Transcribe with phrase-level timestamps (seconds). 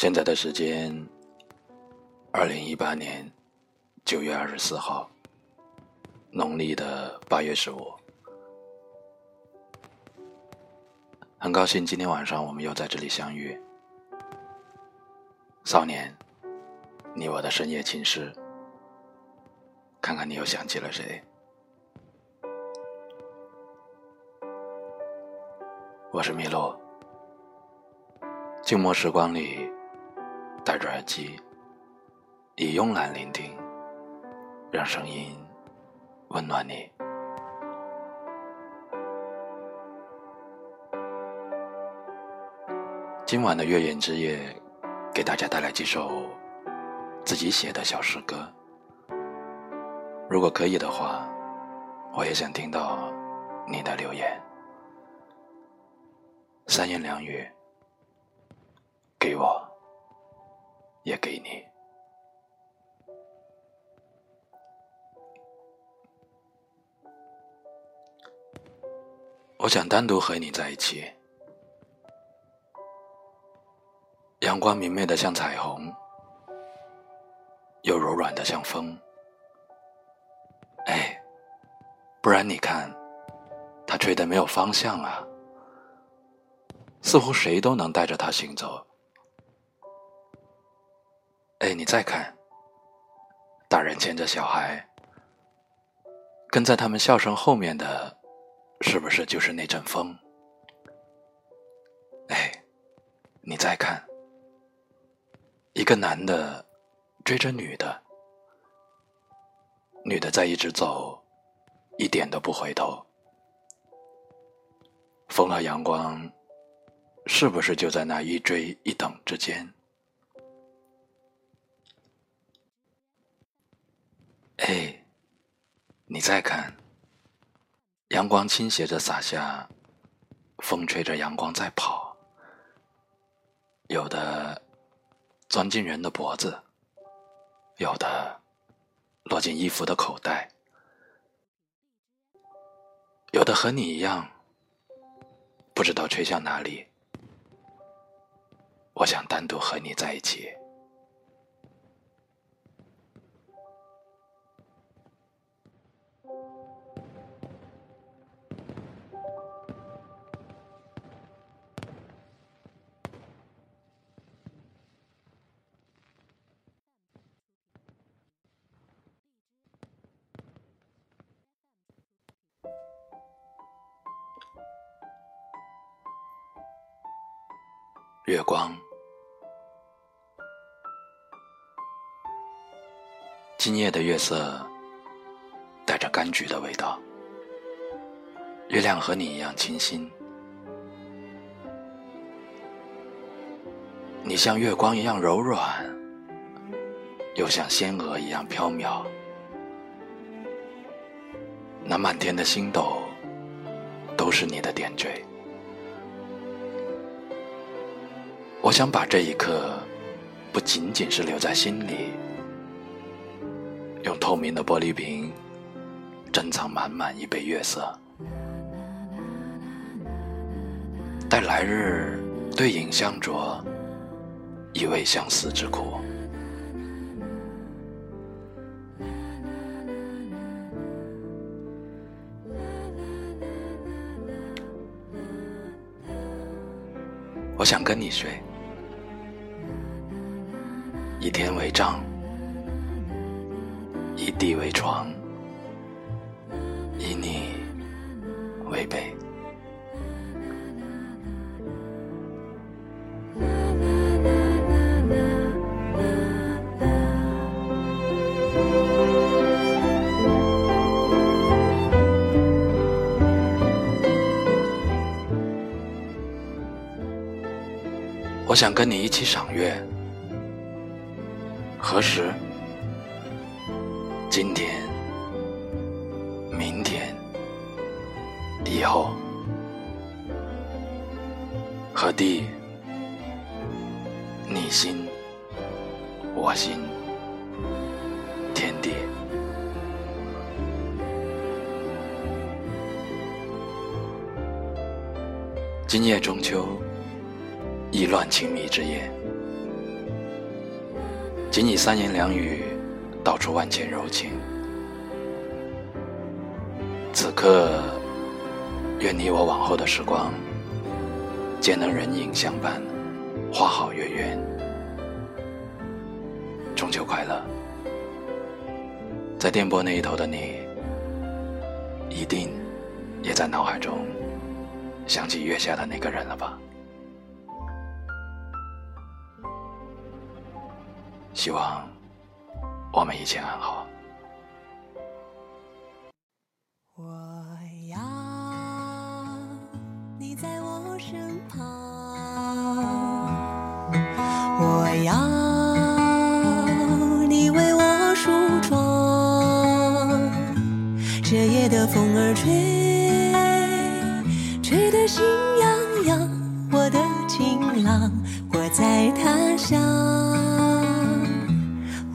[0.00, 0.94] 现在的时间，
[2.30, 3.28] 二零一八年
[4.04, 5.10] 九月二十四号，
[6.30, 7.92] 农历的八月十五。
[11.36, 13.60] 很高兴今天晚上我们又在这里相遇。
[15.64, 16.16] 少年，
[17.12, 18.32] 你我的深夜情诗，
[20.00, 21.20] 看看你又想起了谁？
[26.12, 26.72] 我是麋鹿，
[28.62, 29.68] 静默时光里。
[30.78, 31.36] 戴着耳机，
[32.54, 33.50] 以慵懒聆听，
[34.70, 35.36] 让声音
[36.28, 36.88] 温暖你。
[43.26, 44.38] 今晚的月圆之夜，
[45.12, 46.22] 给大家带来几首
[47.24, 48.36] 自己写的小诗歌。
[50.30, 51.28] 如果可以的话，
[52.14, 53.12] 我也想听到
[53.66, 54.40] 你的留言，
[56.68, 57.44] 三言两语，
[59.18, 59.64] 给我。
[61.08, 61.64] 也给你。
[69.58, 71.10] 我想单独和你在一起。
[74.40, 75.90] 阳光明媚的像彩虹，
[77.82, 78.96] 又柔软的像风。
[80.86, 81.20] 哎，
[82.22, 82.94] 不然你看，
[83.86, 85.26] 它吹的没有方向啊，
[87.00, 88.86] 似乎谁都能带着它行走。
[91.58, 92.32] 哎，你再看，
[93.68, 94.88] 大人牵着小孩，
[96.50, 98.16] 跟在他们笑声后面的，
[98.80, 100.16] 是不是就是那阵风？
[102.28, 102.52] 哎，
[103.40, 104.00] 你再看，
[105.72, 106.64] 一个男的
[107.24, 108.00] 追着女的，
[110.04, 111.20] 女的在一直走，
[111.98, 113.04] 一点都不回头。
[115.28, 116.30] 风和阳光，
[117.26, 119.68] 是不是就在那一追一等之间？
[124.70, 125.02] 嘿，
[126.04, 126.76] 你再看，
[128.08, 129.66] 阳光倾斜着洒下，
[130.58, 132.14] 风吹着阳光在跑，
[133.88, 134.60] 有的
[135.48, 136.62] 钻进人的脖子，
[137.78, 138.38] 有的
[139.22, 140.46] 落进衣服的口袋，
[143.32, 144.30] 有的和你一样，
[145.72, 146.86] 不知道吹向哪里。
[148.92, 150.54] 我想单独和你在一起。
[178.28, 178.76] 月光，
[183.56, 184.60] 今夜的月色
[185.86, 187.00] 带着柑橘的味道。
[188.68, 190.12] 月亮和你一样清新，
[194.22, 195.82] 你像月光一样柔软，
[197.34, 199.06] 又像仙娥一样飘渺。
[201.82, 202.98] 那满天的星斗，
[204.18, 205.24] 都是你的点缀。
[208.68, 209.78] 我想把这一刻，
[210.52, 212.10] 不仅仅是留在心里，
[214.04, 215.32] 用透明的玻璃瓶
[216.30, 217.98] 珍藏满满一杯月色，
[221.30, 222.22] 待来日
[222.54, 223.58] 对影相酌，
[224.74, 225.94] 以慰相思之苦。
[237.56, 238.38] 我想跟你睡。
[241.20, 242.00] 以天为帐，
[244.16, 245.12] 以地为床，
[246.98, 247.50] 以你
[248.70, 249.12] 为被。
[268.46, 269.76] 我想跟你一起赏月。
[271.80, 272.32] 何时？
[274.28, 274.82] 今天、
[276.50, 277.14] 明天、
[278.64, 279.10] 以后，
[281.94, 282.44] 何地，
[284.48, 285.06] 你心，
[286.34, 286.72] 我心，
[288.54, 288.90] 天地。
[295.86, 296.66] 今夜中秋，
[297.90, 299.10] 意乱情迷之夜。
[301.50, 302.62] 仅以三言两语
[303.24, 304.32] 道出万千柔情。
[307.12, 307.82] 此刻，
[309.00, 310.32] 愿你我往后的时光，
[311.60, 312.80] 皆能人影相伴，
[313.52, 314.38] 花好月圆。
[316.76, 317.42] 中秋快乐！
[319.38, 320.54] 在电波那一头的你，
[322.10, 322.50] 一定
[323.22, 324.06] 也在脑海中
[325.06, 326.58] 想起月下的那个人了吧？
[331.34, 331.88] 希望
[332.92, 333.86] 我们一切安好。
[336.96, 337.04] 我
[337.90, 337.98] 要
[340.18, 341.64] 你在我身旁，
[344.60, 345.14] 我要
[347.26, 348.30] 你为我梳
[348.68, 348.76] 妆。
[351.22, 352.50] 这夜的风儿吹，
[354.62, 355.22] 吹得心
[355.60, 355.68] 痒
[356.06, 356.28] 痒。
[356.72, 356.98] 我的
[357.28, 358.10] 情郎，
[358.52, 359.78] 我在他乡，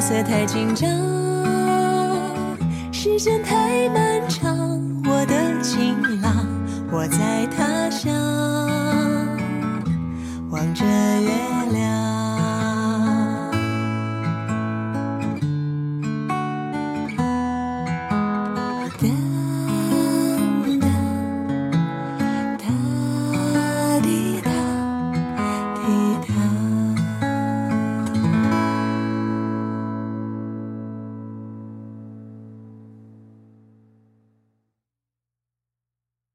[0.00, 0.88] 色太紧张，
[2.90, 4.49] 时间太漫长。